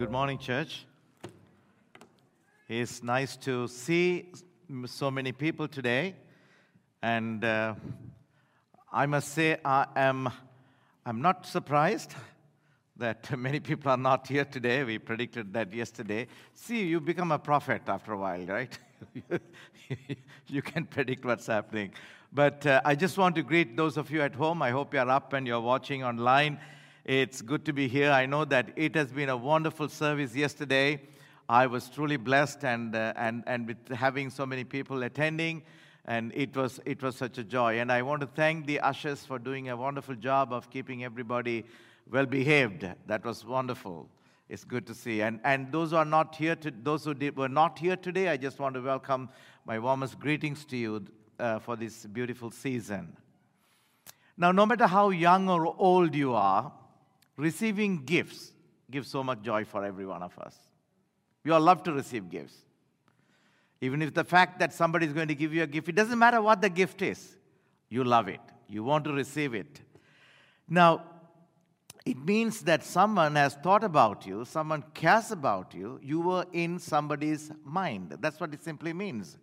[0.00, 0.86] Good morning, church.
[2.70, 4.32] It's nice to see
[4.86, 6.14] so many people today,
[7.02, 7.74] and uh,
[8.90, 10.30] I must say I am
[11.04, 12.14] I'm not surprised
[12.96, 14.84] that many people are not here today.
[14.84, 16.28] We predicted that yesterday.
[16.54, 18.78] See, you become a prophet after a while, right?
[20.46, 21.92] you can predict what's happening.
[22.32, 24.62] But uh, I just want to greet those of you at home.
[24.62, 26.58] I hope you're up and you're watching online.
[27.12, 28.12] It's good to be here.
[28.12, 31.02] I know that it has been a wonderful service yesterday.
[31.48, 35.64] I was truly blessed and, uh, and, and with having so many people attending,
[36.04, 37.80] and it was, it was such a joy.
[37.80, 41.64] And I want to thank the ushers for doing a wonderful job of keeping everybody
[42.08, 42.86] well behaved.
[43.08, 44.08] That was wonderful.
[44.48, 45.20] It's good to see.
[45.20, 48.28] And, and those who are not here, to, those who did, were not here today,
[48.28, 49.30] I just want to welcome
[49.66, 51.04] my warmest greetings to you
[51.40, 53.16] uh, for this beautiful season.
[54.36, 56.72] Now, no matter how young or old you are,
[57.40, 58.52] receiving gifts
[58.90, 60.54] gives so much joy for every one of us.
[61.44, 62.54] We all love to receive gifts.
[63.80, 66.18] Even if the fact that somebody is going to give you a gift, it doesn't
[66.18, 67.36] matter what the gift is,
[67.88, 68.40] you love it.
[68.68, 69.80] You want to receive it.
[70.68, 71.02] Now,
[72.04, 76.78] it means that someone has thought about you, someone cares about you, you were in
[76.78, 78.16] somebody's mind.
[78.20, 79.38] That's what it simply means.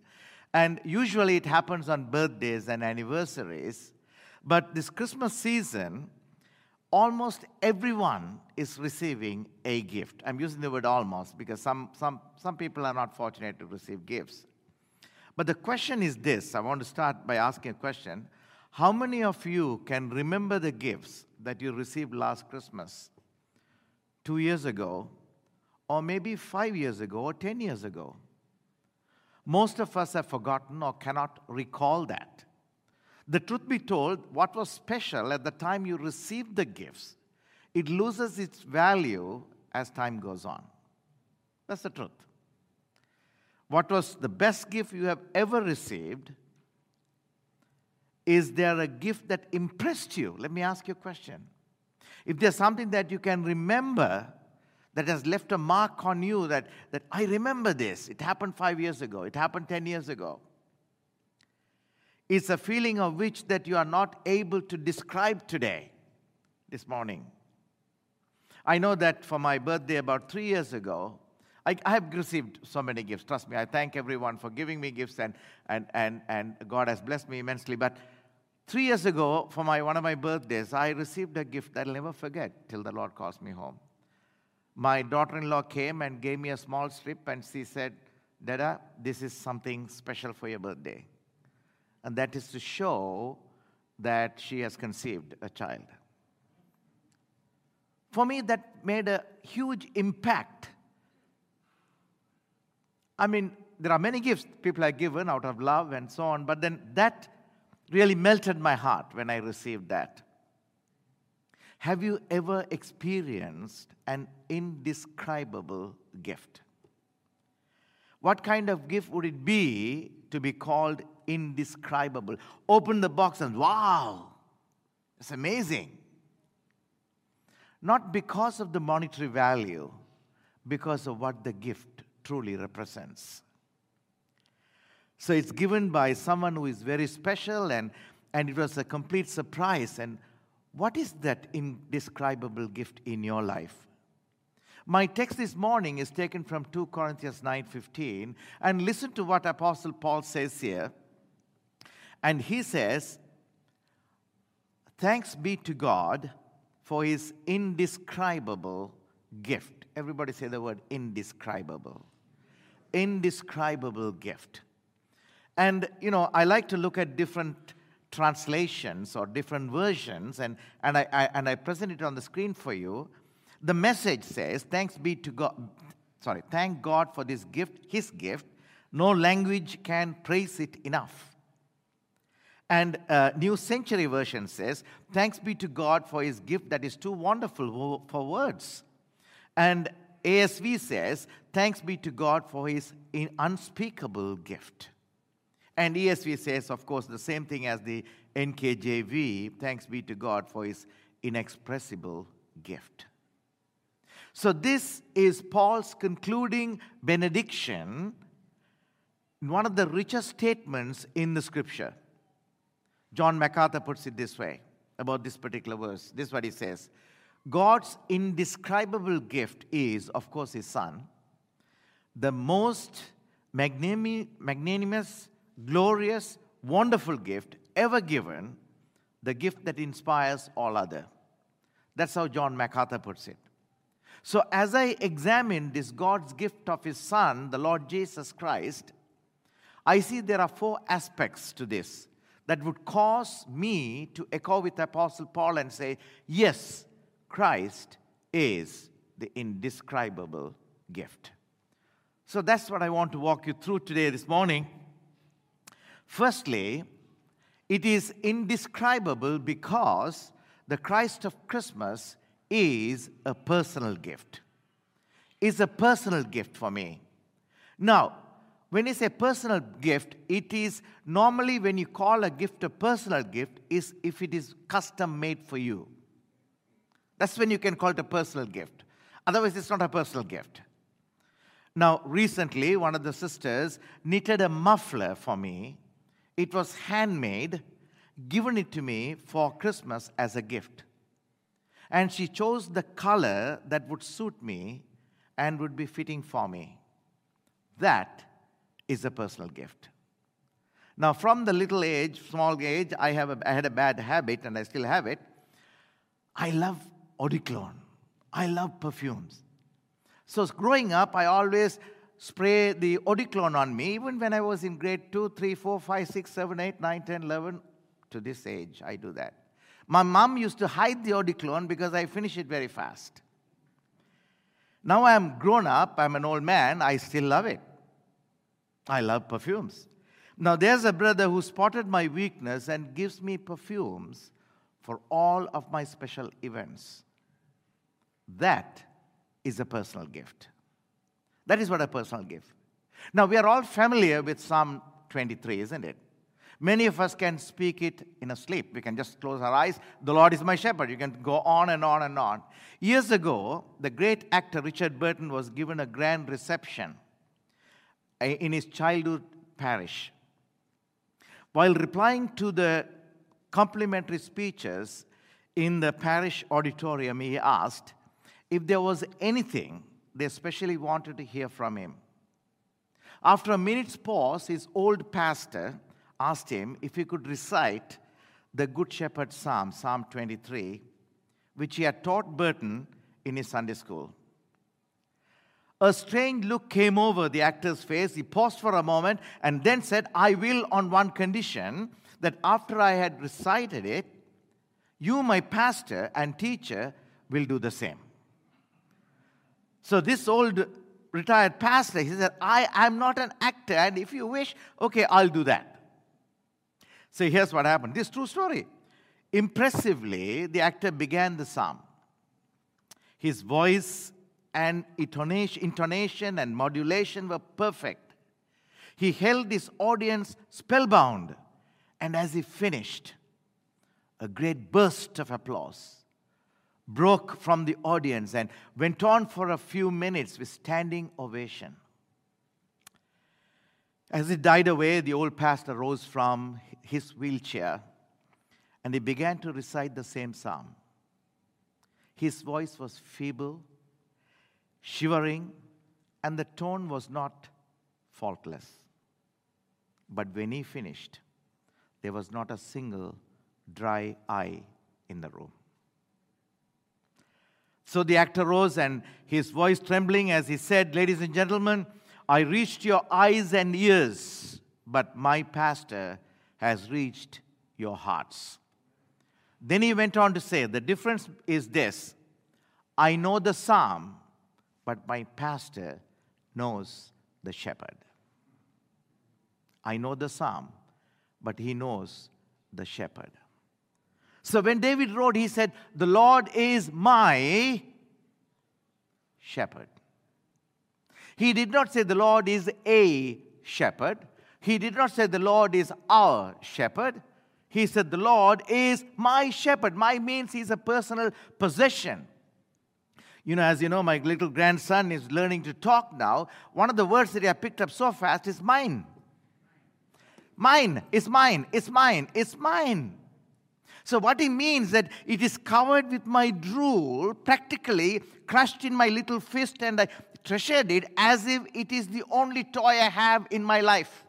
[0.54, 3.92] And usually it happens on birthdays and anniversaries.
[4.44, 6.08] But this Christmas season,
[6.90, 10.22] almost everyone is receiving a gift.
[10.24, 14.06] I'm using the word almost because some, some, some people are not fortunate to receive
[14.06, 14.46] gifts.
[15.36, 18.26] But the question is this I want to start by asking a question.
[18.70, 23.10] How many of you can remember the gifts that you received last Christmas,
[24.24, 25.08] two years ago,
[25.88, 28.16] or maybe five years ago, or 10 years ago?
[29.44, 32.44] Most of us have forgotten or cannot recall that.
[33.28, 37.16] The truth be told, what was special at the time you received the gifts,
[37.74, 40.62] it loses its value as time goes on.
[41.66, 42.10] That's the truth.
[43.68, 46.32] What was the best gift you have ever received?
[48.24, 50.34] Is there a gift that impressed you?
[50.38, 51.44] Let me ask you a question.
[52.24, 54.26] If there's something that you can remember
[54.94, 58.80] that has left a mark on you that, that I remember this, it happened five
[58.80, 60.40] years ago, it happened 10 years ago.
[62.28, 65.90] It's a feeling of which that you are not able to describe today,
[66.68, 67.26] this morning.
[68.66, 71.18] I know that for my birthday about three years ago,
[71.64, 73.24] I, I, have received so many gifts.
[73.24, 75.34] Trust me, I thank everyone for giving me gifts, and,
[75.66, 77.76] and, and, and God has blessed me immensely.
[77.76, 77.96] But
[78.66, 81.94] three years ago, for my, one of my birthdays, I received a gift that I'll
[81.94, 83.78] never forget till the Lord calls me home.
[84.74, 87.94] My daughter in law came and gave me a small strip, and she said,
[88.44, 91.06] Dada, this is something special for your birthday
[92.04, 93.38] and that is to show
[93.98, 95.86] that she has conceived a child.
[98.10, 100.70] For me, that made a huge impact.
[103.18, 106.44] I mean, there are many gifts people are given out of love and so on,
[106.44, 107.28] but then that
[107.90, 110.22] really melted my heart when I received that.
[111.78, 116.62] Have you ever experienced an indescribable gift?
[118.20, 122.36] What kind of gift would it be to be called indescribable.
[122.68, 124.26] Open the box and wow,
[125.20, 125.96] it's amazing.
[127.80, 129.92] Not because of the monetary value,
[130.66, 133.42] because of what the gift truly represents.
[135.18, 137.90] So it's given by someone who is very special, and,
[138.32, 139.98] and it was a complete surprise.
[139.98, 140.18] And
[140.72, 143.74] what is that indescribable gift in your life?
[144.86, 149.92] My text this morning is taken from 2 Corinthians 9:15 and listen to what apostle
[149.92, 150.90] Paul says here.
[152.22, 153.18] And he says,
[154.98, 156.30] Thanks be to God
[156.82, 158.92] for his indescribable
[159.42, 159.84] gift.
[159.94, 162.04] Everybody say the word indescribable.
[162.92, 164.62] Indescribable gift.
[165.56, 167.74] And, you know, I like to look at different
[168.10, 172.54] translations or different versions, and, and, I, I, and I present it on the screen
[172.54, 173.08] for you.
[173.62, 175.68] The message says, Thanks be to God.
[176.20, 178.46] Sorry, thank God for this gift, his gift.
[178.92, 181.36] No language can praise it enough.
[182.70, 186.96] And uh, New Century Version says, Thanks be to God for his gift that is
[186.96, 188.82] too wonderful for words.
[189.56, 189.88] And
[190.24, 192.92] ASV says, Thanks be to God for his
[193.38, 194.90] unspeakable gift.
[195.78, 198.04] And ESV says, of course, the same thing as the
[198.34, 200.86] NKJV thanks be to God for his
[201.22, 202.26] inexpressible
[202.64, 203.06] gift.
[204.32, 208.12] So, this is Paul's concluding benediction,
[209.40, 211.94] one of the richest statements in the scripture.
[213.12, 214.60] John MacArthur puts it this way
[214.98, 216.12] about this particular verse.
[216.14, 216.90] This is what he says
[217.48, 221.06] God's indescribable gift is, of course, his son,
[222.14, 223.02] the most
[223.52, 225.28] magnanimous,
[225.64, 228.56] glorious, wonderful gift ever given,
[229.22, 231.06] the gift that inspires all other.
[231.96, 233.36] That's how John MacArthur puts it.
[234.22, 238.92] So, as I examine this God's gift of His Son, the Lord Jesus Christ,
[239.86, 242.07] I see there are four aspects to this
[242.48, 246.86] that would cause me to echo with Apostle Paul and say, Yes,
[247.28, 247.98] Christ
[248.32, 250.54] is the indescribable
[250.90, 251.30] gift.
[252.26, 254.66] So that's what I want to walk you through today, this morning.
[256.06, 256.84] Firstly,
[257.68, 260.32] it is indescribable because
[260.66, 262.16] the Christ of Christmas
[262.48, 264.40] is a personal gift.
[265.38, 267.02] Is a personal gift for me.
[267.78, 268.16] Now,
[268.70, 273.22] when you say personal gift, it is normally when you call a gift a personal
[273.22, 275.88] gift, is if it is custom made for you.
[277.16, 278.84] That's when you can call it a personal gift.
[279.26, 280.60] Otherwise, it's not a personal gift.
[281.74, 285.78] Now, recently, one of the sisters knitted a muffler for me.
[286.36, 287.62] It was handmade,
[288.28, 290.84] given it to me for Christmas as a gift.
[291.90, 294.82] And she chose the color that would suit me
[295.38, 296.78] and would be fitting for me.
[297.78, 298.24] That
[298.88, 299.90] is a personal gift.
[300.96, 304.40] Now, from the little age, small age, I, have a, I had a bad habit,
[304.44, 305.20] and I still have it.
[306.34, 306.80] I love
[307.44, 307.80] cologne.
[308.32, 309.44] I love perfumes.
[310.26, 311.78] So, growing up, I always
[312.16, 312.98] spray the
[313.30, 316.60] cologne on me, even when I was in grade 2, 3, 4, 5, 6, 7,
[316.60, 317.60] 8, 9, 10, 11.
[318.10, 319.34] To this age, I do that.
[319.86, 323.20] My mom used to hide the cologne because I finish it very fast.
[324.82, 327.60] Now I'm grown up, I'm an old man, I still love it.
[328.88, 329.86] I love perfumes.
[330.36, 334.30] Now there's a brother who spotted my weakness and gives me perfumes
[334.80, 337.02] for all of my special events.
[338.36, 338.82] That
[339.44, 340.48] is a personal gift.
[341.46, 342.52] That is what a personal gift.
[343.12, 345.96] Now we are all familiar with Psalm 23, isn't it?
[346.60, 348.74] Many of us can speak it in a sleep.
[348.74, 349.78] We can just close our eyes.
[350.02, 350.90] The Lord is my shepherd.
[350.90, 352.42] You can go on and on and on.
[352.80, 356.96] Years ago, the great actor Richard Burton was given a grand reception
[358.20, 359.22] in his childhood
[359.56, 360.12] parish.
[361.52, 362.86] While replying to the
[363.50, 365.06] complimentary speeches
[365.56, 367.94] in the parish auditorium, he asked
[368.50, 369.82] if there was anything
[370.14, 371.94] they especially wanted to hear from him.
[373.22, 375.78] After a minute's pause, his old pastor
[376.20, 377.98] asked him if he could recite
[378.54, 380.80] the Good Shepherd Psalm, Psalm 23,
[381.56, 382.86] which he had taught Burton
[383.24, 384.12] in his Sunday school.
[385.80, 388.14] A strange look came over the actor's face.
[388.14, 391.90] He paused for a moment and then said, I will, on one condition,
[392.20, 394.06] that after I had recited it,
[394.98, 396.92] you, my pastor and teacher,
[397.30, 397.98] will do the same.
[399.82, 400.66] So, this old
[401.12, 405.28] retired pastor, he said, I am not an actor, and if you wish, okay, I'll
[405.28, 405.78] do that.
[407.10, 407.94] So here's what happened.
[407.94, 408.66] This true story.
[409.32, 411.78] Impressively, the actor began the psalm.
[413.18, 414.12] His voice
[414.54, 418.14] and intonation and modulation were perfect.
[418.96, 421.34] He held his audience spellbound,
[422.00, 423.14] and as he finished,
[424.20, 425.98] a great burst of applause
[426.88, 431.76] broke from the audience and went on for a few minutes with standing ovation.
[434.10, 437.82] As it died away, the old pastor rose from his wheelchair
[438.82, 440.74] and he began to recite the same psalm.
[442.14, 443.62] His voice was feeble,
[444.80, 445.52] shivering,
[446.24, 447.48] and the tone was not
[448.12, 448.66] faultless.
[450.08, 451.20] But when he finished,
[452.02, 453.14] there was not a single
[453.72, 454.62] dry eye
[455.08, 455.52] in the room.
[457.84, 461.86] So the actor rose and his voice trembling as he said, Ladies and gentlemen,
[462.28, 466.18] I reached your eyes and ears, but my pastor
[466.58, 467.40] has reached
[467.78, 468.58] your hearts.
[469.60, 472.14] Then he went on to say, The difference is this
[472.96, 474.16] I know the psalm,
[474.88, 476.00] but my pastor
[476.54, 477.98] knows the shepherd.
[479.84, 480.70] I know the psalm,
[481.42, 482.30] but he knows
[482.72, 483.32] the shepherd.
[484.42, 487.82] So when David wrote, he said, The Lord is my
[489.38, 489.88] shepherd.
[491.36, 494.16] He did not say the Lord is a shepherd.
[494.58, 497.20] He did not say the Lord is our shepherd.
[497.68, 499.94] He said the Lord is my shepherd.
[499.94, 502.26] My means he's a personal possession.
[503.48, 506.48] You know, as you know, my little grandson is learning to talk now.
[506.74, 509.06] One of the words that he picked up so fast is mine.
[510.54, 513.16] Mine, it's mine, it's mine, it's mine.
[514.04, 519.08] So, what he means that it is covered with my drool, practically crushed in my
[519.08, 520.08] little fist, and I
[520.44, 524.26] treasured it as if it is the only toy I have in my life.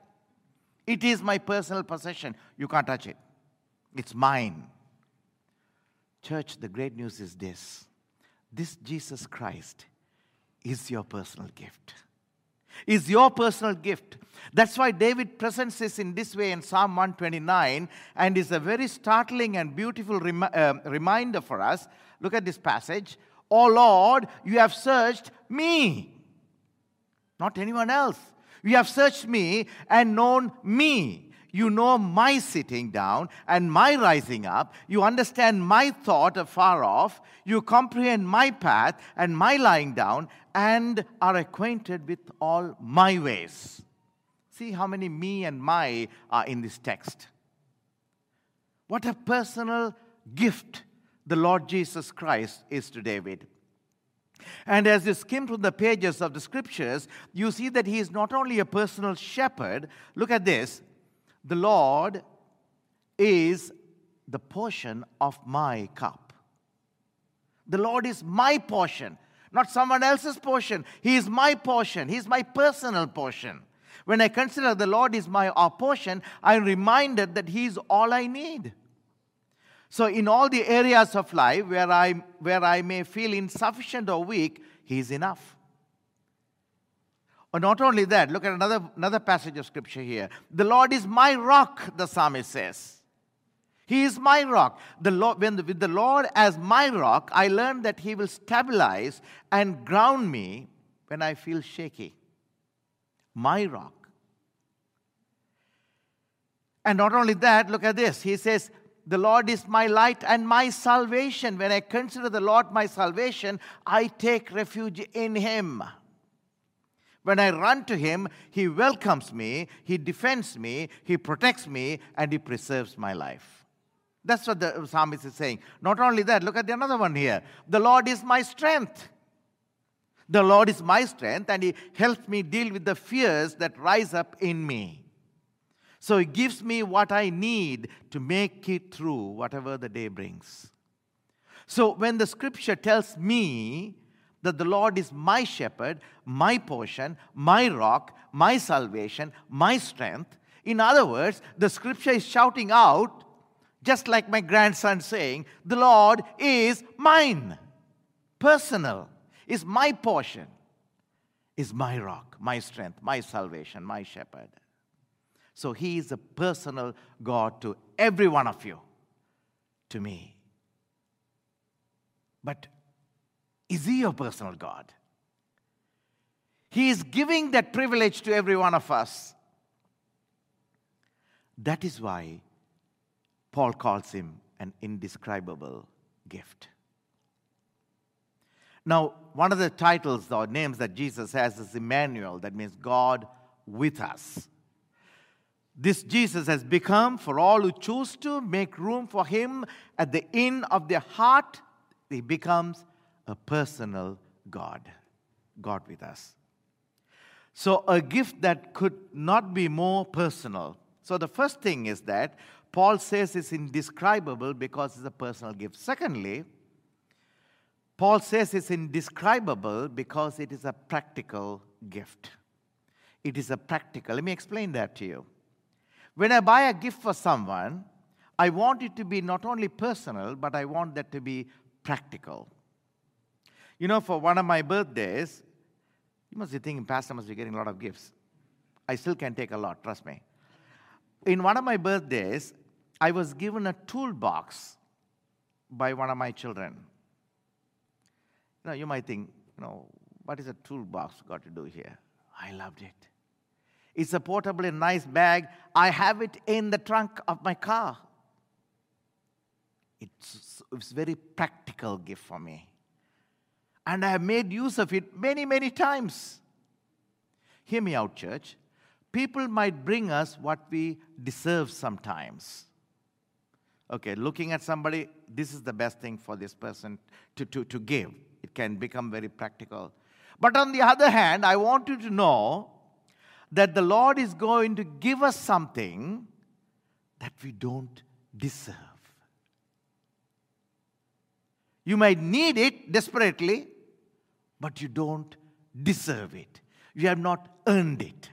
[0.87, 2.37] It is my personal possession.
[2.55, 3.17] You can't touch it,
[3.97, 4.65] it's mine.
[6.21, 7.88] Church, the great news is this
[8.51, 9.85] this Jesus Christ
[10.63, 11.93] is your personal gift.
[12.87, 14.17] Is your personal gift.
[14.53, 18.87] That's why David presents this in this way in Psalm 129 and is a very
[18.87, 21.87] startling and beautiful rem- uh, reminder for us.
[22.21, 23.17] Look at this passage.
[23.51, 26.13] Oh Lord, you have searched me,
[27.39, 28.17] not anyone else.
[28.63, 31.28] You have searched me and known me.
[31.51, 34.73] You know my sitting down and my rising up.
[34.87, 37.21] You understand my thought afar off.
[37.43, 43.81] You comprehend my path and my lying down and are acquainted with all my ways.
[44.51, 47.27] See how many me and my are in this text.
[48.87, 49.95] What a personal
[50.35, 50.83] gift
[51.25, 53.47] the Lord Jesus Christ is to David.
[54.65, 58.11] And as you skim through the pages of the scriptures, you see that he is
[58.11, 60.81] not only a personal shepherd, look at this
[61.43, 62.23] the Lord
[63.17, 63.71] is
[64.27, 66.33] the portion of my cup.
[67.67, 69.17] The Lord is my portion,
[69.51, 70.85] not someone else's portion.
[71.01, 73.61] He is my portion, He is my personal portion.
[74.05, 78.27] When I consider the Lord is my portion, I'm reminded that He is all I
[78.27, 78.73] need.
[79.89, 84.23] So, in all the areas of life where I, where I may feel insufficient or
[84.23, 85.55] weak, He is enough.
[87.51, 90.29] Or not only that, look at another, another passage of scripture here.
[90.51, 92.99] The Lord is my rock, the psalmist says.
[93.87, 94.79] He is my rock.
[95.01, 98.27] The Lord, when the, with the Lord as my rock, I learned that He will
[98.27, 99.19] stabilize
[99.51, 100.67] and ground me
[101.07, 102.13] when I feel shaky.
[103.33, 103.93] My rock.
[106.85, 108.21] And not only that, look at this.
[108.21, 108.69] He says,
[109.07, 111.57] The Lord is my light and my salvation.
[111.57, 115.81] When I consider the Lord my salvation, I take refuge in Him.
[117.23, 122.31] When I run to him, he welcomes me, he defends me, he protects me, and
[122.31, 123.65] he preserves my life.
[124.23, 125.59] That's what the psalmist is saying.
[125.81, 127.41] Not only that, look at the another one here.
[127.67, 129.09] The Lord is my strength.
[130.27, 134.13] The Lord is my strength, and he helps me deal with the fears that rise
[134.13, 135.05] up in me.
[135.99, 140.71] So he gives me what I need to make it through whatever the day brings.
[141.67, 143.95] So when the scripture tells me
[144.41, 150.37] that the Lord is my shepherd, my portion, my rock, my salvation, my strength.
[150.63, 153.23] In other words, the scripture is shouting out,
[153.83, 157.57] just like my grandson saying, The Lord is mine,
[158.37, 159.09] personal,
[159.47, 160.47] is my portion,
[161.57, 164.49] is my rock, my strength, my salvation, my shepherd.
[165.55, 168.79] So he is a personal God to every one of you,
[169.89, 170.37] to me.
[172.43, 172.67] But
[173.69, 174.91] is He your personal God?
[176.71, 179.33] He is giving that privilege to every one of us.
[181.57, 182.41] That is why
[183.51, 185.87] Paul calls him an indescribable
[186.27, 186.67] gift.
[188.85, 193.27] Now, one of the titles or names that Jesus has is Emmanuel, that means God
[193.65, 194.47] with us.
[195.75, 199.65] This Jesus has become, for all who choose to make room for him
[199.97, 201.61] at the inn of their heart,
[202.09, 202.83] he becomes
[203.29, 204.17] a personal
[204.49, 204.81] God,
[205.61, 206.33] God with us.
[207.53, 210.77] So, a gift that could not be more personal.
[211.03, 212.37] So, the first thing is that
[212.71, 215.75] Paul says it's indescribable because it's a personal gift.
[215.75, 216.43] Secondly,
[217.97, 222.31] Paul says it's indescribable because it is a practical gift.
[223.23, 224.15] It is a practical.
[224.15, 225.25] Let me explain that to you.
[226.15, 227.83] When I buy a gift for someone,
[228.37, 231.47] I want it to be not only personal, but I want that to be
[231.83, 232.47] practical.
[233.79, 235.41] You know, for one of my birthdays,
[236.29, 238.11] you must be thinking, Pastor must be getting a lot of gifts.
[238.87, 240.21] I still can take a lot, trust me.
[241.25, 242.53] In one of my birthdays,
[242.99, 244.77] I was given a toolbox
[245.71, 246.77] by one of my children.
[248.65, 249.87] Know, you might think, you know,
[250.25, 251.97] what is a toolbox got to do here?
[252.39, 253.07] I loved it.
[253.95, 255.47] It's a portable nice bag.
[255.73, 257.97] I have it in the trunk of my car.
[259.99, 262.68] It's, it's a very practical gift for me.
[263.91, 266.39] And I have made use of it many, many times.
[267.63, 268.55] Hear me out, church.
[269.11, 272.65] People might bring us what we deserve sometimes.
[273.91, 276.99] Okay, looking at somebody, this is the best thing for this person
[277.35, 278.11] to, to, to give.
[278.43, 279.91] It can become very practical.
[280.39, 282.69] But on the other hand, I want you to know
[283.51, 286.27] that the Lord is going to give us something
[287.17, 288.03] that we don't
[288.37, 288.75] deserve.
[291.85, 293.65] You might need it desperately,
[294.59, 295.35] but you don't
[295.81, 296.61] deserve it.
[296.93, 298.29] You have not earned it.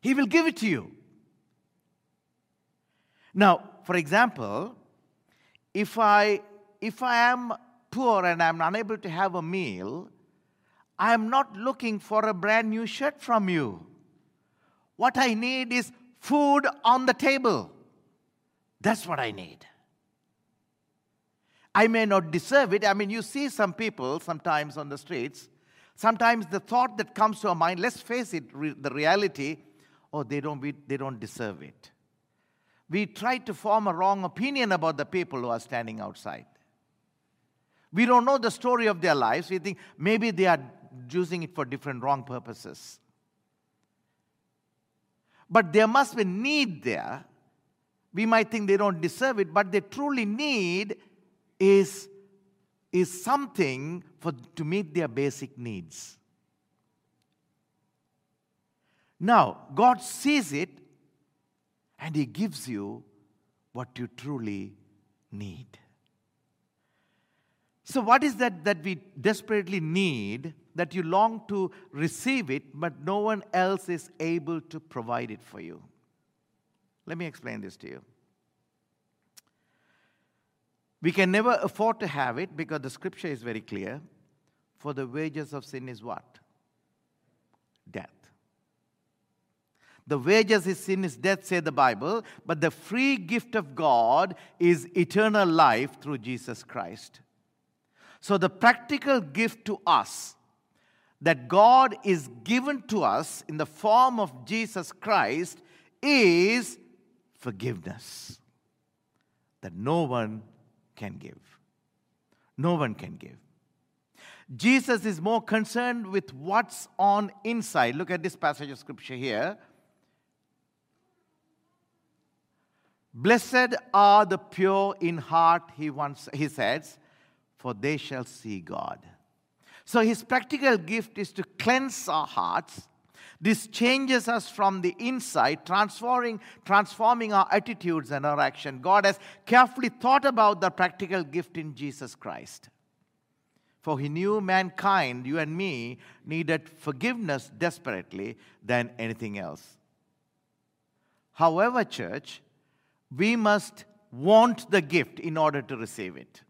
[0.00, 0.92] He will give it to you.
[3.34, 4.74] Now, for example,
[5.74, 6.40] if I
[6.80, 7.52] if I am
[7.90, 10.08] poor and I'm unable to have a meal,
[10.98, 13.86] I am not looking for a brand new shirt from you.
[14.96, 17.70] What I need is food on the table.
[18.80, 19.66] That's what I need.
[21.76, 22.86] I may not deserve it.
[22.86, 25.50] I mean, you see some people sometimes on the streets,
[25.94, 29.58] sometimes the thought that comes to our mind, let's face it, re- the reality,
[30.10, 31.90] oh, they don't, they don't deserve it.
[32.88, 36.46] We try to form a wrong opinion about the people who are standing outside.
[37.92, 39.50] We don't know the story of their lives.
[39.50, 40.60] We think maybe they are
[41.10, 43.00] using it for different wrong purposes.
[45.50, 47.26] But there must be need there.
[48.14, 50.96] We might think they don't deserve it, but they truly need
[51.58, 52.08] is,
[52.92, 56.16] is something for, to meet their basic needs.
[59.18, 60.68] Now, God sees it
[61.98, 63.02] and He gives you
[63.72, 64.74] what you truly
[65.32, 65.66] need.
[67.84, 73.00] So, what is that that we desperately need, that you long to receive it, but
[73.00, 75.80] no one else is able to provide it for you?
[77.06, 78.02] Let me explain this to you.
[81.06, 84.00] We can never afford to have it because the scripture is very clear.
[84.78, 86.40] For the wages of sin is what?
[87.88, 88.10] Death.
[90.04, 94.34] The wages of sin is death, say the Bible, but the free gift of God
[94.58, 97.20] is eternal life through Jesus Christ.
[98.20, 100.34] So, the practical gift to us
[101.20, 105.62] that God is given to us in the form of Jesus Christ
[106.02, 106.80] is
[107.38, 108.40] forgiveness
[109.60, 110.42] that no one
[110.96, 111.38] can give.
[112.56, 113.36] No one can give.
[114.54, 117.96] Jesus is more concerned with what's on inside.
[117.96, 119.58] Look at this passage of scripture here.
[123.12, 126.98] Blessed are the pure in heart, he once he says,
[127.56, 128.98] for they shall see God.
[129.84, 132.88] So his practical gift is to cleanse our hearts
[133.40, 138.80] this changes us from the inside, transforming, transforming our attitudes and our action.
[138.80, 142.70] God has carefully thought about the practical gift in Jesus Christ.
[143.82, 149.76] For he knew mankind, you and me, needed forgiveness desperately than anything else.
[151.32, 152.42] However, church,
[153.14, 156.42] we must want the gift in order to receive it.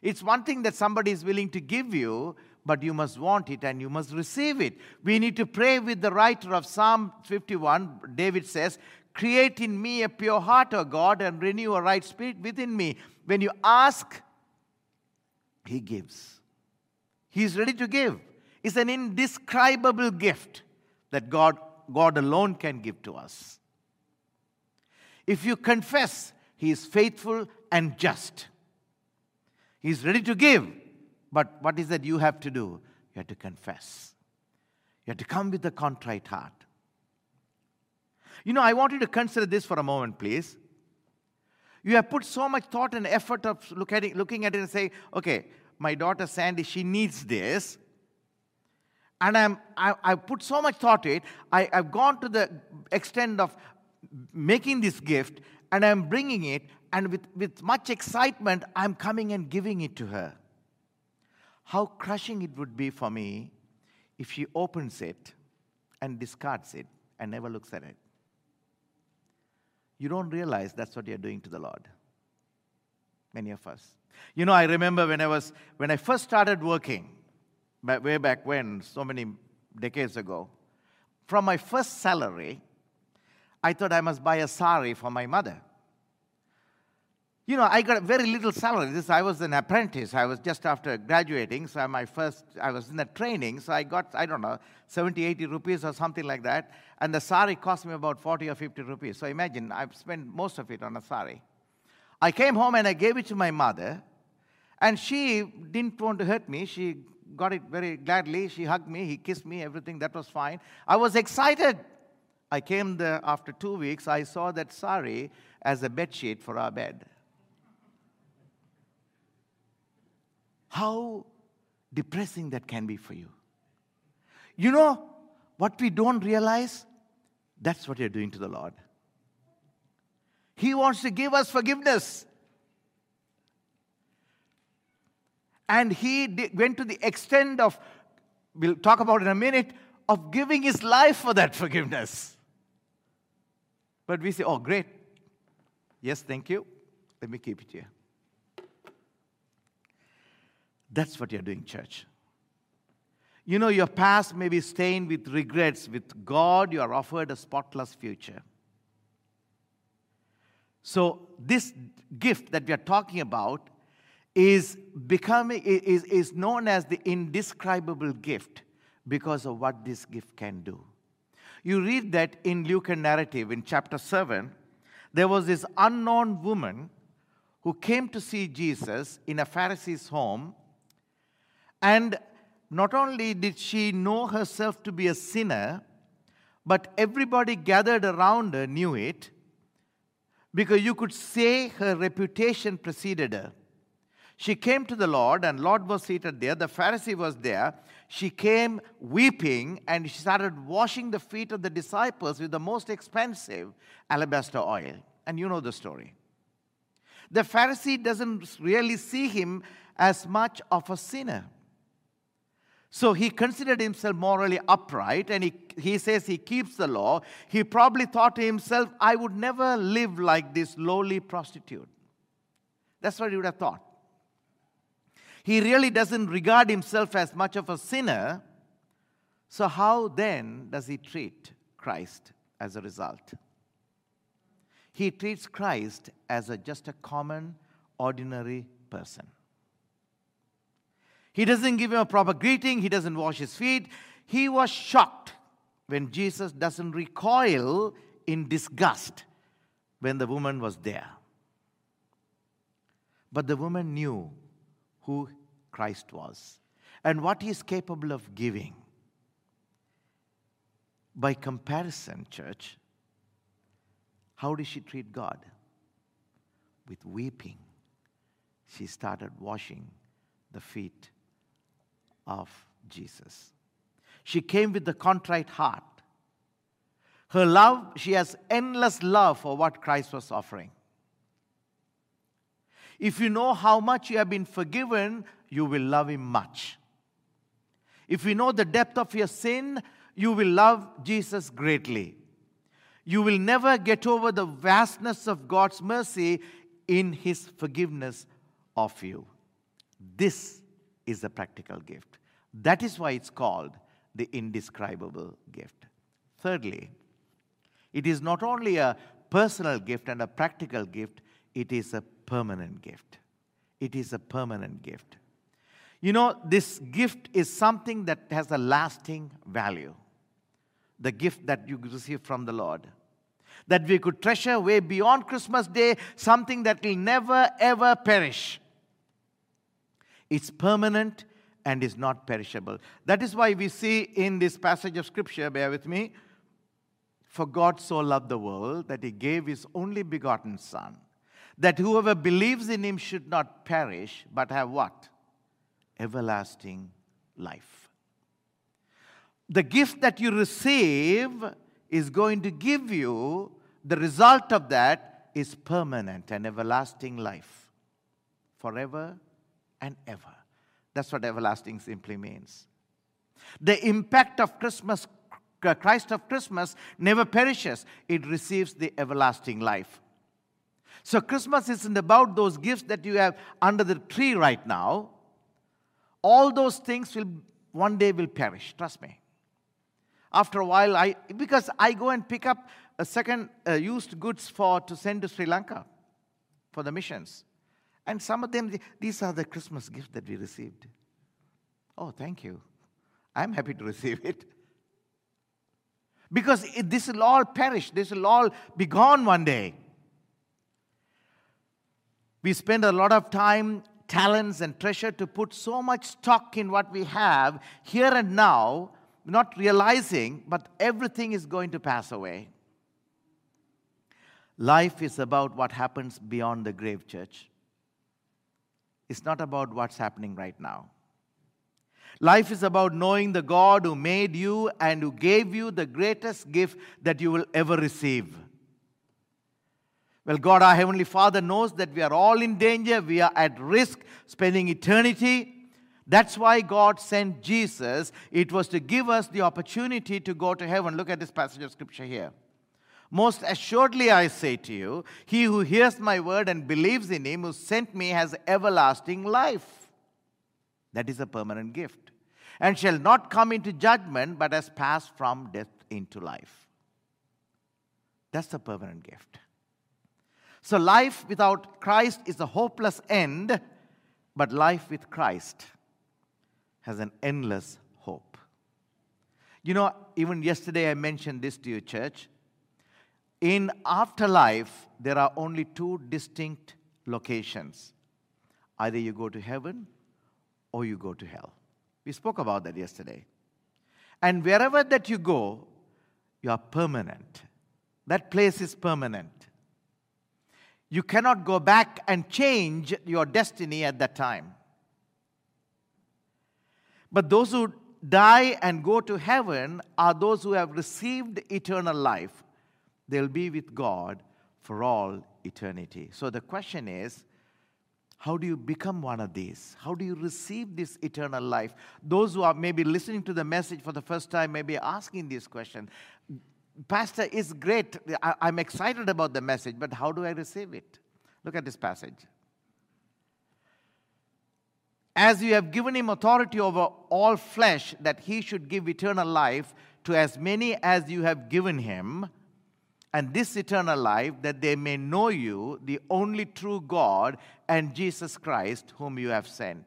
[0.00, 3.62] It's one thing that somebody is willing to give you, but you must want it
[3.62, 4.74] and you must receive it.
[5.02, 8.12] We need to pray with the writer of Psalm 51.
[8.14, 8.78] David says,
[9.12, 12.96] Create in me a pure heart, O God, and renew a right spirit within me.
[13.26, 14.20] When you ask,
[15.66, 16.40] He gives.
[17.30, 18.18] He's ready to give.
[18.62, 20.62] It's an indescribable gift
[21.10, 21.58] that God,
[21.92, 23.60] God alone can give to us.
[25.26, 28.46] If you confess, He is faithful and just.
[29.80, 30.66] He's ready to give.
[31.34, 32.80] But what is that you have to do?
[33.12, 34.14] You have to confess.
[35.04, 36.52] You have to come with a contrite heart.
[38.44, 40.56] You know, I want you to consider this for a moment, please.
[41.82, 44.58] You have put so much thought and effort of look at it, looking at it
[44.60, 45.46] and saying, okay,
[45.80, 47.78] my daughter Sandy, she needs this.
[49.20, 51.24] And I'm, I, I put so much thought to it.
[51.52, 52.48] I, I've gone to the
[52.92, 53.56] extent of
[54.32, 55.40] making this gift
[55.72, 60.06] and I'm bringing it, and with, with much excitement, I'm coming and giving it to
[60.06, 60.36] her
[61.64, 63.50] how crushing it would be for me
[64.18, 65.34] if she opens it
[66.00, 66.86] and discards it
[67.18, 67.96] and never looks at it.
[69.98, 71.88] You don't realize that's what you're doing to the Lord.
[73.32, 73.82] Many of us.
[74.34, 77.10] You know, I remember when I was when I first started working,
[77.82, 79.26] way back when, so many
[79.78, 80.48] decades ago,
[81.26, 82.60] from my first salary,
[83.62, 85.60] I thought I must buy a sari for my mother.
[87.46, 88.90] You know, I got very little salary.
[88.90, 90.14] This I was an apprentice.
[90.14, 93.82] I was just after graduating, so my first I was in the training, so I
[93.82, 97.84] got I don't know 70, 80 rupees or something like that, and the sari cost
[97.84, 99.18] me about 40 or 50 rupees.
[99.18, 101.42] So imagine I've spent most of it on a sari.
[102.22, 104.02] I came home and I gave it to my mother,
[104.80, 106.64] And she didn't want to hurt me.
[106.64, 106.96] She
[107.36, 108.48] got it very gladly.
[108.48, 110.60] She hugged me, he kissed me, everything, that was fine.
[110.88, 111.78] I was excited.
[112.50, 114.08] I came there after two weeks.
[114.08, 115.30] I saw that sari
[115.60, 117.04] as a bed sheet for our bed.
[120.74, 121.24] How
[121.92, 123.28] depressing that can be for you.
[124.56, 125.08] You know
[125.56, 126.84] what we don't realize?
[127.62, 128.72] That's what you're doing to the Lord.
[130.56, 132.26] He wants to give us forgiveness.
[135.68, 137.78] And he went to the extent of,
[138.56, 139.70] we'll talk about in a minute,
[140.08, 142.36] of giving his life for that forgiveness.
[144.08, 144.86] But we say, oh, great.
[146.00, 146.66] Yes, thank you.
[147.22, 147.86] Let me keep it here.
[150.94, 152.06] That's what you're doing, church.
[153.44, 155.88] You know, your past may be stained with regrets.
[155.88, 158.42] With God, you are offered a spotless future.
[160.82, 161.72] So, this
[162.18, 163.68] gift that we are talking about
[164.34, 164.76] is
[165.06, 168.62] becoming is, is known as the indescribable gift
[169.06, 170.80] because of what this gift can do.
[171.62, 174.52] You read that in Luke narrative in chapter 7,
[175.12, 176.90] there was this unknown woman
[177.62, 180.54] who came to see Jesus in a Pharisee's home,
[181.84, 182.18] and
[182.70, 185.82] not only did she know herself to be a sinner,
[186.64, 189.30] but everybody gathered around her knew it
[190.54, 193.52] because you could say her reputation preceded her.
[194.36, 196.54] She came to the Lord, and Lord was seated there.
[196.54, 197.74] The Pharisee was there.
[198.08, 202.88] She came weeping, and she started washing the feet of the disciples with the most
[202.88, 203.74] expensive
[204.08, 204.96] alabaster oil.
[205.26, 206.14] And you know the story.
[207.30, 209.62] The Pharisee doesn't really see him
[209.96, 211.44] as much of a sinner.
[212.96, 217.22] So he considered himself morally upright and he, he says he keeps the law.
[217.48, 221.88] He probably thought to himself, I would never live like this lowly prostitute.
[223.00, 223.82] That's what he would have thought.
[225.42, 228.40] He really doesn't regard himself as much of a sinner.
[229.48, 232.30] So, how then does he treat Christ
[232.60, 233.32] as a result?
[234.92, 237.56] He treats Christ as a, just a common,
[237.98, 239.26] ordinary person.
[241.34, 243.88] He doesn't give him a proper greeting, he doesn't wash his feet.
[244.24, 245.32] He was shocked
[245.88, 247.92] when Jesus doesn't recoil
[248.24, 249.24] in disgust
[249.98, 251.08] when the woman was there.
[253.32, 254.30] But the woman knew
[255.02, 255.28] who
[255.72, 256.60] Christ was
[257.02, 258.76] and what he is capable of giving.
[261.16, 262.78] By comparison, church,
[264.36, 265.44] how did she treat God?
[266.88, 267.58] With weeping.
[268.68, 269.90] She started washing
[270.52, 271.10] the feet
[272.26, 272.48] of
[272.88, 273.50] Jesus.
[274.22, 275.82] She came with a contrite heart.
[277.28, 280.70] Her love, she has endless love for what Christ was offering.
[282.98, 286.78] If you know how much you have been forgiven, you will love Him much.
[288.08, 289.82] If you know the depth of your sin,
[290.14, 292.14] you will love Jesus greatly.
[293.04, 296.40] You will never get over the vastness of God's mercy
[296.86, 298.26] in His forgiveness
[298.76, 299.26] of you.
[300.16, 300.60] This
[301.06, 302.18] is a practical gift.
[302.62, 303.72] That is why it's called
[304.14, 305.86] the indescribable gift.
[306.40, 306.90] Thirdly,
[307.92, 308.96] it is not only a
[309.30, 311.20] personal gift and a practical gift,
[311.54, 313.18] it is a permanent gift.
[313.80, 315.16] It is a permanent gift.
[316.00, 319.94] You know, this gift is something that has a lasting value.
[321.00, 322.86] The gift that you receive from the Lord.
[323.68, 328.60] That we could treasure way beyond Christmas Day, something that will never ever perish.
[330.34, 331.26] It's permanent
[331.64, 332.78] and is not perishable.
[333.06, 336.12] That is why we see in this passage of Scripture, bear with me,
[337.22, 340.96] for God so loved the world that he gave his only begotten Son,
[341.56, 345.08] that whoever believes in him should not perish, but have what?
[346.00, 346.90] Everlasting
[347.36, 347.88] life.
[349.48, 351.44] The gift that you receive
[351.90, 353.52] is going to give you,
[353.84, 357.70] the result of that is permanent and everlasting life,
[358.58, 359.16] forever
[359.84, 360.34] and ever.
[360.94, 362.66] That's what everlasting simply means.
[363.60, 365.06] The impact of Christmas,
[365.60, 370.00] Christ of Christmas, never perishes, it receives the everlasting life.
[371.02, 375.10] So, Christmas isn't about those gifts that you have under the tree right now.
[376.22, 377.30] All those things will
[377.72, 379.20] one day will perish, trust me.
[380.32, 382.68] After a while, I because I go and pick up
[382.98, 385.84] a second uh, used goods for to send to Sri Lanka
[386.72, 387.44] for the missions.
[388.06, 390.86] And some of them, these are the Christmas gifts that we received.
[391.96, 392.60] Oh, thank you.
[393.34, 394.44] I'm happy to receive it.
[396.32, 399.74] Because this will all perish, this will all be gone one day.
[402.42, 406.70] We spend a lot of time talents and treasure to put so much stock in
[406.70, 408.90] what we have here and now,
[409.24, 412.48] not realizing, but everything is going to pass away.
[414.58, 417.48] Life is about what happens beyond the grave, church.
[419.14, 420.90] It's not about what's happening right now.
[422.18, 426.50] Life is about knowing the God who made you and who gave you the greatest
[426.50, 428.36] gift that you will ever receive.
[430.26, 433.60] Well, God, our Heavenly Father, knows that we are all in danger, we are at
[433.60, 435.54] risk spending eternity.
[436.08, 438.10] That's why God sent Jesus.
[438.32, 440.96] It was to give us the opportunity to go to heaven.
[440.96, 442.32] Look at this passage of scripture here.
[443.14, 447.44] Most assuredly, I say to you, he who hears my word and believes in him
[447.44, 449.86] who sent me has everlasting life.
[450.94, 452.10] That is a permanent gift.
[452.58, 456.66] And shall not come into judgment, but has passed from death into life.
[458.32, 459.38] That's a permanent gift.
[460.60, 463.60] So, life without Christ is a hopeless end,
[464.34, 465.64] but life with Christ
[466.80, 468.36] has an endless hope.
[469.62, 472.28] You know, even yesterday I mentioned this to you, church.
[473.44, 477.92] In afterlife, there are only two distinct locations
[478.78, 479.86] either you go to heaven
[480.72, 481.52] or you go to hell.
[482.06, 483.26] We spoke about that yesterday.
[484.22, 485.66] And wherever that you go,
[486.40, 487.42] you are permanent.
[488.06, 489.46] That place is permanent.
[490.88, 494.54] You cannot go back and change your destiny at that time.
[497.12, 497.74] But those who
[498.08, 502.43] die and go to heaven are those who have received eternal life.
[503.08, 504.22] They'll be with God
[504.62, 506.10] for all eternity.
[506.12, 507.24] So the question is
[508.24, 509.76] how do you become one of these?
[509.78, 511.74] How do you receive this eternal life?
[512.02, 515.28] Those who are maybe listening to the message for the first time may be asking
[515.28, 515.90] this question.
[516.88, 517.98] Pastor, is great.
[518.22, 520.98] I, am excited about the message, but how do I receive it?
[521.44, 522.16] Look at this passage.
[525.14, 529.74] As you have given him authority over all flesh, that he should give eternal life
[530.04, 532.30] to as many as you have given him,
[533.14, 538.36] and this eternal life, that they may know you, the only true God, and Jesus
[538.36, 539.84] Christ, whom you have sent.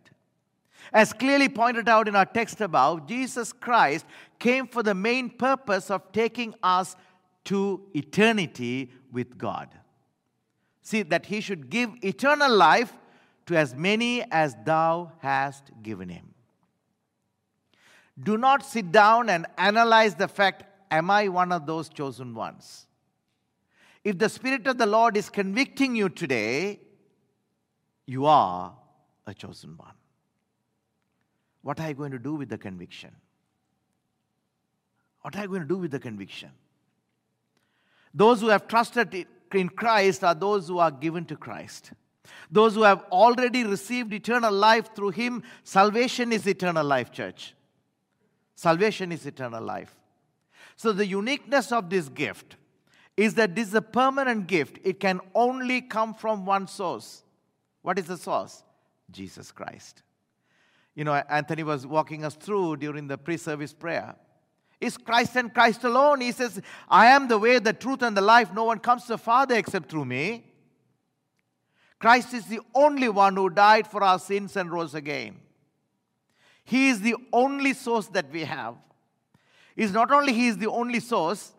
[0.93, 4.05] As clearly pointed out in our text above, Jesus Christ
[4.39, 6.95] came for the main purpose of taking us
[7.43, 9.67] to eternity with God.
[10.81, 12.93] See, that he should give eternal life
[13.47, 16.33] to as many as thou hast given him.
[18.23, 22.86] Do not sit down and analyze the fact, am I one of those chosen ones?
[24.03, 26.79] If the Spirit of the Lord is convicting you today,
[28.05, 28.73] you are
[29.25, 29.93] a chosen one.
[31.61, 33.11] What are you going to do with the conviction?
[35.21, 36.51] What are you going to do with the conviction?
[38.13, 41.91] Those who have trusted in Christ are those who are given to Christ.
[42.49, 47.53] Those who have already received eternal life through Him, salvation is eternal life, church.
[48.55, 49.95] Salvation is eternal life.
[50.75, 52.55] So, the uniqueness of this gift
[53.17, 54.79] is that this is a permanent gift.
[54.83, 57.23] It can only come from one source.
[57.81, 58.63] What is the source?
[59.11, 60.03] Jesus Christ
[60.97, 64.15] you know, Anthony was walking us through during the pre service prayer.
[64.81, 66.21] Is Christ and Christ alone?
[66.21, 68.51] He says, I am the way, the truth, and the life.
[68.51, 70.43] No one comes to the Father except through me.
[71.99, 75.35] Christ is the only one who died for our sins and rose again.
[76.63, 78.73] He is the only source that we have.
[79.75, 81.53] Is not only He is the only source,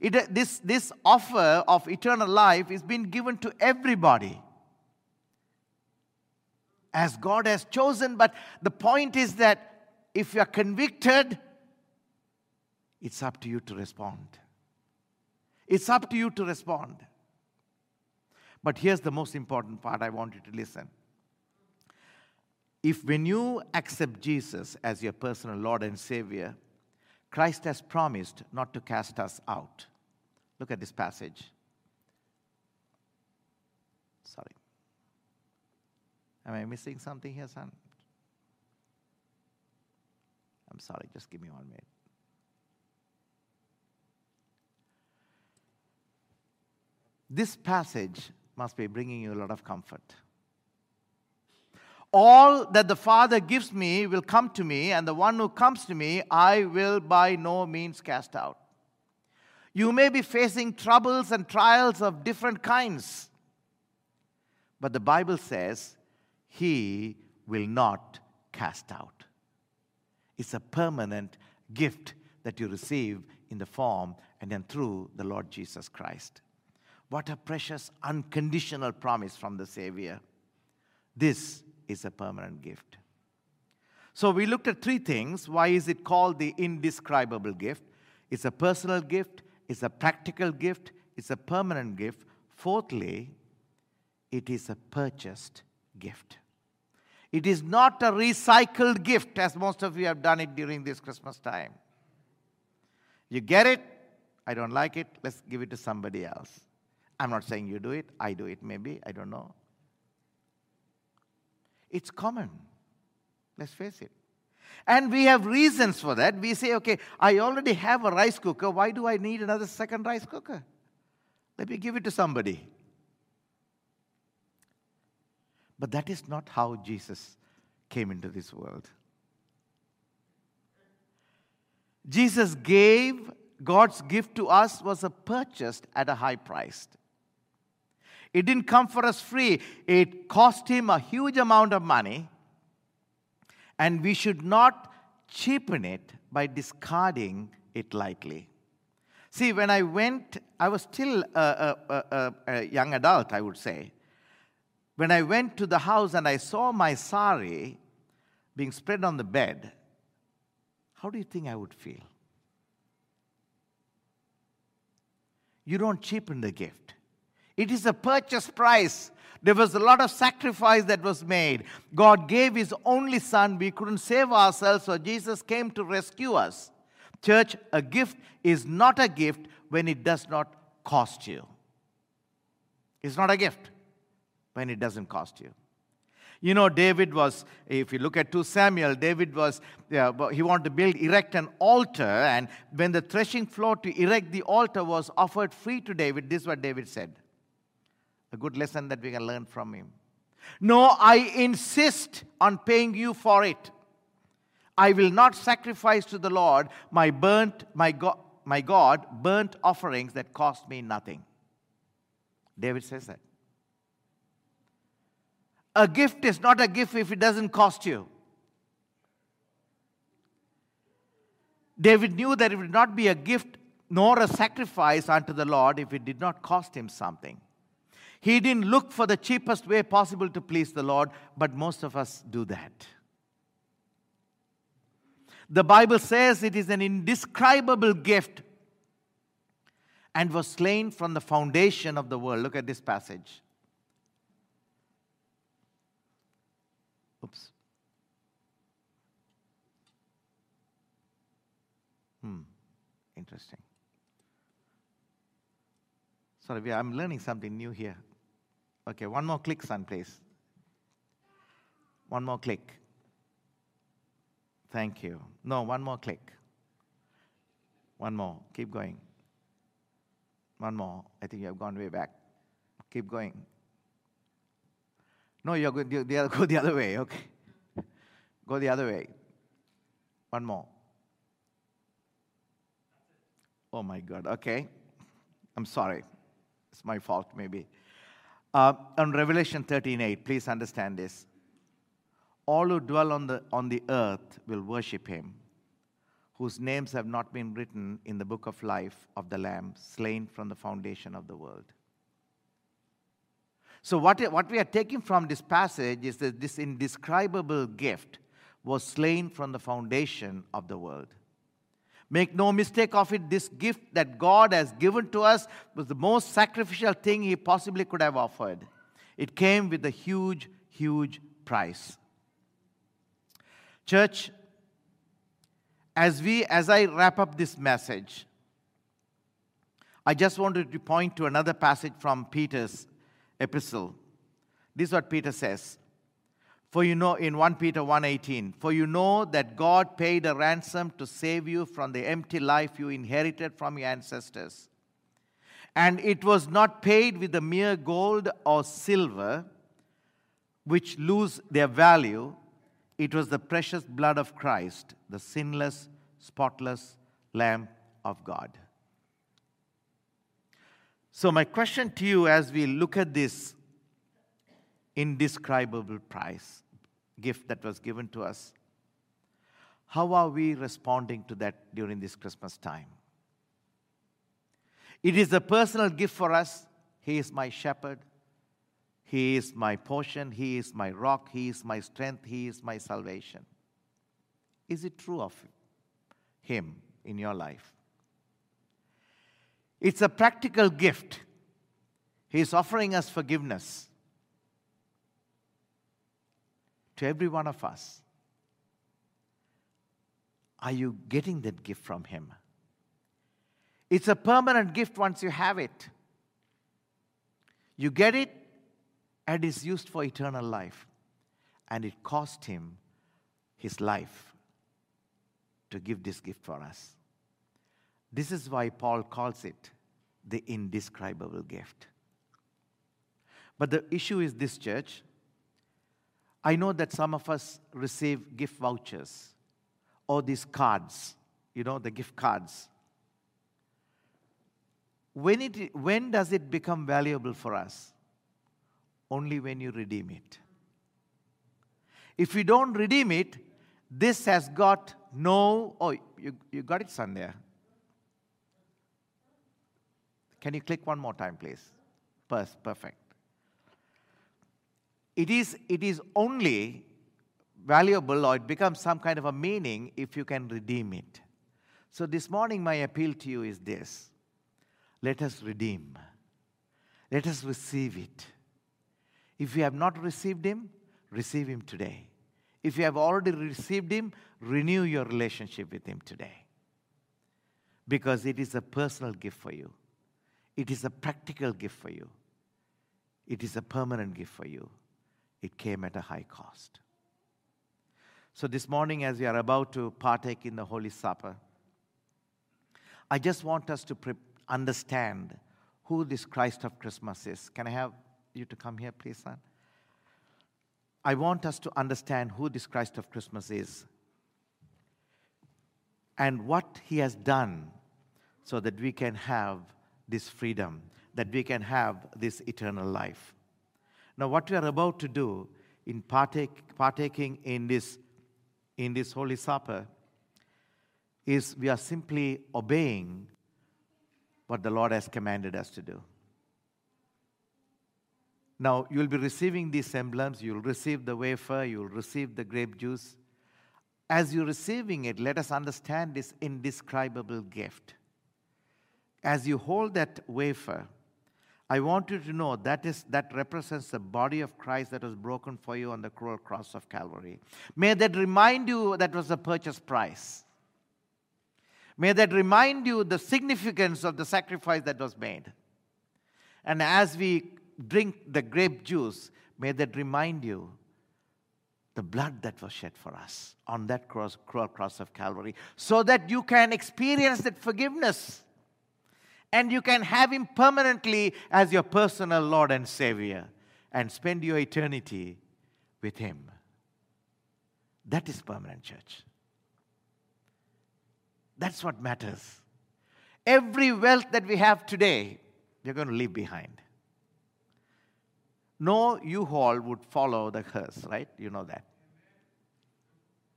[0.00, 4.40] it, this, this offer of eternal life is being given to everybody
[6.92, 8.16] as God has chosen.
[8.16, 11.38] But the point is that if you are convicted,
[13.00, 14.26] it's up to you to respond.
[15.66, 16.96] It's up to you to respond.
[18.62, 20.88] But here's the most important part I want you to listen.
[22.82, 26.54] If when you accept Jesus as your personal Lord and Savior,
[27.30, 29.86] Christ has promised not to cast us out.
[30.58, 31.42] Look at this passage.
[34.24, 34.56] Sorry.
[36.46, 37.70] Am I missing something here, son?
[40.70, 41.84] I'm sorry, just give me one minute.
[47.28, 50.14] This passage must be bringing you a lot of comfort.
[52.12, 55.84] All that the Father gives me will come to me, and the one who comes
[55.86, 58.58] to me, I will by no means cast out.
[59.74, 63.28] You may be facing troubles and trials of different kinds,
[64.80, 65.96] but the Bible says
[66.48, 67.16] he
[67.46, 68.18] will not
[68.52, 69.24] cast out.
[70.38, 71.36] It's a permanent
[71.74, 76.40] gift that you receive in the form and then through the Lord Jesus Christ.
[77.08, 80.20] What a precious, unconditional promise from the Savior.
[81.16, 82.98] This is a permanent gift.
[84.14, 85.48] So we looked at three things.
[85.48, 87.82] Why is it called the indescribable gift?
[88.30, 92.22] It's a personal gift, it's a practical gift, it's a permanent gift.
[92.48, 93.30] Fourthly,
[94.32, 95.62] it is a purchased
[95.98, 96.38] gift.
[97.32, 101.00] It is not a recycled gift, as most of you have done it during this
[101.00, 101.74] Christmas time.
[103.28, 103.82] You get it,
[104.46, 106.60] I don't like it, let's give it to somebody else.
[107.18, 109.54] I'm not saying you do it, I do it maybe, I don't know.
[111.96, 112.50] It's common.
[113.56, 114.10] Let's face it.
[114.86, 116.38] And we have reasons for that.
[116.38, 118.70] We say, okay, I already have a rice cooker.
[118.70, 120.62] Why do I need another second rice cooker?
[121.58, 122.68] Let me give it to somebody.
[125.78, 127.38] But that is not how Jesus
[127.88, 128.90] came into this world.
[132.08, 133.32] Jesus gave
[133.64, 136.88] God's gift to us was a purchased at a high price.
[138.32, 139.60] It didn't come for us free.
[139.86, 142.28] It cost him a huge amount of money.
[143.78, 144.92] And we should not
[145.28, 148.48] cheapen it by discarding it lightly.
[149.30, 153.56] See, when I went, I was still a, a, a, a, young adult, I would
[153.56, 153.92] say.
[154.96, 157.76] When I went to the house and I saw my sari
[158.56, 159.72] being spread on the bed,
[160.94, 162.00] how do you think I would feel?
[165.66, 166.94] You don't cheapen the gift.
[167.56, 169.10] It is a purchase price.
[169.42, 171.64] There was a lot of sacrifice that was made.
[171.94, 173.58] God gave His only Son.
[173.58, 176.70] We couldn't save ourselves, so Jesus came to rescue us.
[177.22, 180.52] Church, a gift is not a gift when it does not
[180.84, 181.46] cost you.
[183.02, 183.70] It's not a gift
[184.54, 185.50] when it doesn't cost you.
[186.40, 189.60] You know, David was, if you look at 2 Samuel, David was,
[189.96, 194.32] uh, he wanted to build, erect an altar, and when the threshing floor to erect
[194.32, 197.14] the altar was offered free to David, this is what David said.
[198.32, 199.92] A good lesson that we can learn from him.
[200.60, 203.70] No, I insist on paying you for it.
[204.78, 210.12] I will not sacrifice to the Lord my burnt, my God, my God, burnt offerings
[210.12, 211.24] that cost me nothing.
[212.58, 213.20] David says that.
[215.74, 218.08] A gift is not a gift if it doesn't cost you.
[221.78, 223.58] David knew that it would not be a gift
[223.90, 227.40] nor a sacrifice unto the Lord if it did not cost him something.
[228.20, 231.96] He didn't look for the cheapest way possible to please the Lord, but most of
[231.96, 232.86] us do that.
[235.48, 238.42] The Bible says it is an indescribable gift
[240.14, 242.42] and was slain from the foundation of the world.
[242.42, 243.42] Look at this passage.
[247.22, 247.50] Oops.
[252.22, 252.40] Hmm,
[253.16, 253.58] interesting.
[256.46, 257.96] Sorry, I'm learning something new here.
[258.88, 260.20] Okay, one more click, son, please.
[262.08, 262.72] One more click.
[264.70, 265.20] Thank you.
[265.42, 266.32] No, one more click.
[267.96, 268.38] One more.
[268.54, 268.96] Keep going.
[270.58, 271.04] One more.
[271.20, 272.10] I think you have gone way back.
[272.92, 273.44] Keep going.
[275.42, 276.98] No, you're going, the, go the other way.
[276.98, 277.24] Okay.
[278.46, 279.08] Go the other way.
[280.30, 280.66] One more.
[283.72, 284.28] Oh my God.
[284.28, 284.68] Okay.
[285.56, 286.04] I'm sorry.
[286.76, 287.66] It's my fault, maybe.
[288.52, 291.26] Uh, on Revelation 13:8, please understand this.
[292.44, 295.32] All who dwell on the, on the earth will worship him,
[296.34, 300.26] whose names have not been written in the book of life of the Lamb, slain
[300.26, 301.64] from the foundation of the world.
[303.80, 308.18] So, what, what we are taking from this passage is that this indescribable gift
[308.64, 311.08] was slain from the foundation of the world.
[312.08, 315.94] Make no mistake of it, this gift that God has given to us was the
[315.94, 318.66] most sacrificial thing He possibly could have offered.
[319.16, 321.96] It came with a huge, huge price.
[323.86, 324.30] Church,
[325.96, 328.26] as we as I wrap up this message,
[330.04, 332.86] I just wanted to point to another passage from Peter's
[333.40, 333.94] epistle.
[334.74, 335.78] This is what Peter says.
[336.70, 340.92] For you know in 1 Peter 1:18, for you know that God paid a ransom
[340.98, 344.68] to save you from the empty life you inherited from your ancestors.
[345.74, 349.44] And it was not paid with the mere gold or silver
[350.66, 352.34] which lose their value,
[352.98, 355.88] it was the precious blood of Christ, the sinless,
[356.18, 356.96] spotless
[357.32, 357.68] lamb
[358.04, 358.50] of God.
[361.12, 363.54] So, my question to you as we look at this
[364.96, 366.62] indescribable price,
[367.20, 368.52] gift that was given to us,
[369.86, 372.86] how are we responding to that during this Christmas time?
[375.02, 376.66] It is a personal gift for us.
[377.00, 378.00] He is my shepherd.
[379.04, 382.76] He is my portion, He is my rock, He is my strength, He is my
[382.76, 383.46] salvation.
[384.68, 385.32] Is it true of
[386.42, 387.72] Him in your life?
[389.80, 391.20] It's a practical gift.
[392.28, 393.86] He is offering us forgiveness
[396.96, 398.00] to every one of us.
[400.58, 402.32] Are you getting that gift from Him?
[403.90, 405.88] It's a permanent gift once you have it.
[407.76, 408.32] You get it,
[409.26, 410.86] and it's used for eternal life.
[411.68, 412.78] And it cost Him
[413.56, 414.34] His life
[415.70, 416.90] to give this gift for us.
[418.12, 419.70] This is why Paul calls it
[420.26, 421.88] the indescribable gift.
[423.58, 425.02] But the issue is this, church.
[426.46, 429.30] I know that some of us receive gift vouchers
[430.06, 431.16] or these cards,
[431.56, 432.68] you know, the gift cards.
[435.12, 437.92] When, it, when does it become valuable for us?
[439.10, 440.38] Only when you redeem it.
[442.16, 443.38] If you don't redeem it,
[443.90, 445.74] this has got no.
[445.80, 447.34] Oh, you, you got it, son.
[450.40, 451.72] Can you click one more time, please?
[452.28, 453.05] Perfect.
[455.16, 456.84] It is, it is only
[457.64, 461.20] valuable or it becomes some kind of a meaning if you can redeem it.
[461.90, 464.10] So this morning, my appeal to you is this
[465.02, 465.98] let us redeem,
[467.10, 468.26] let us receive it.
[469.38, 470.68] If you have not received Him,
[471.10, 472.08] receive Him today.
[472.62, 476.44] If you have already received Him, renew your relationship with Him today.
[477.88, 479.70] Because it is a personal gift for you,
[480.56, 482.08] it is a practical gift for you,
[483.26, 484.68] it is a permanent gift for you.
[485.46, 486.80] It came at a high cost.
[488.34, 491.36] So, this morning, as we are about to partake in the Holy Supper,
[493.08, 494.14] I just want us to pre-
[494.48, 495.38] understand
[495.84, 497.48] who this Christ of Christmas is.
[497.50, 497.92] Can I have
[498.34, 499.36] you to come here, please, son?
[501.04, 503.86] I want us to understand who this Christ of Christmas is
[506.18, 507.70] and what he has done
[508.42, 509.60] so that we can have
[510.08, 510.82] this freedom,
[511.14, 513.35] that we can have this eternal life.
[514.18, 515.48] Now, what we are about to do
[515.86, 517.98] in partake, partaking in this
[518.76, 519.86] in this Holy Supper
[521.24, 523.26] is we are simply obeying
[524.46, 526.00] what the Lord has commanded us to do.
[528.58, 533.16] Now, you'll be receiving these emblems, you'll receive the wafer, you'll receive the grape juice.
[534.08, 537.94] As you're receiving it, let us understand this indescribable gift.
[539.22, 540.86] As you hold that wafer,
[541.68, 545.16] I want you to know that is that represents the body of Christ that was
[545.16, 547.40] broken for you on the cruel cross of Calvary.
[547.74, 550.44] May that remind you that was the purchase price.
[551.98, 555.52] May that remind you the significance of the sacrifice that was made.
[556.64, 557.52] And as we
[557.88, 560.70] drink the grape juice, may that remind you
[561.94, 566.02] the blood that was shed for us on that cross, cruel cross of Calvary, so
[566.02, 568.42] that you can experience that forgiveness
[569.52, 573.48] and you can have Him permanently as your personal Lord and Savior
[573.92, 575.38] and spend your eternity
[576.02, 576.50] with Him.
[578.06, 579.22] That is permanent, church.
[581.58, 582.60] That's what matters.
[583.46, 585.38] Every wealth that we have today,
[585.84, 586.80] we're going to leave behind.
[588.78, 591.28] No U-Haul would follow the hearse, right?
[591.38, 591.84] You know that.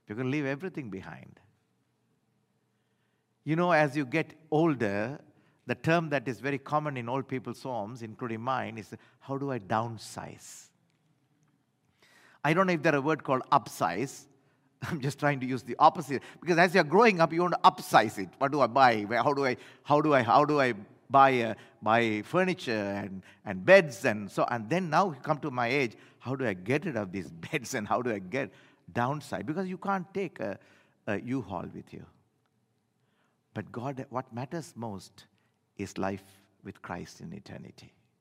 [0.07, 1.39] You're going to leave everything behind.
[3.43, 5.19] You know, as you get older,
[5.69, 9.51] the term that is very common in old people's homes, including mine, is how do
[9.51, 10.69] I downsize?
[12.43, 14.25] I don't know if there's a word called upsize.
[14.81, 17.59] I'm just trying to use the opposite because as you're growing up, you want to
[17.59, 18.29] upsize it.
[18.39, 19.05] What do I buy?
[19.11, 19.57] How do I?
[19.83, 20.23] How do I?
[20.23, 20.73] How do I
[21.07, 21.53] buy uh,
[21.83, 22.71] buy furniture
[23.03, 24.47] and, and beds and so?
[24.49, 25.93] And then now you come to my age.
[26.17, 28.49] How do I get rid of these beds and how do I get
[28.91, 29.45] downside?
[29.45, 30.57] Because you can't take a,
[31.05, 32.07] a U-Haul with you.
[33.53, 35.25] But God, what matters most
[35.79, 36.23] is life
[36.63, 37.93] with Christ in eternity.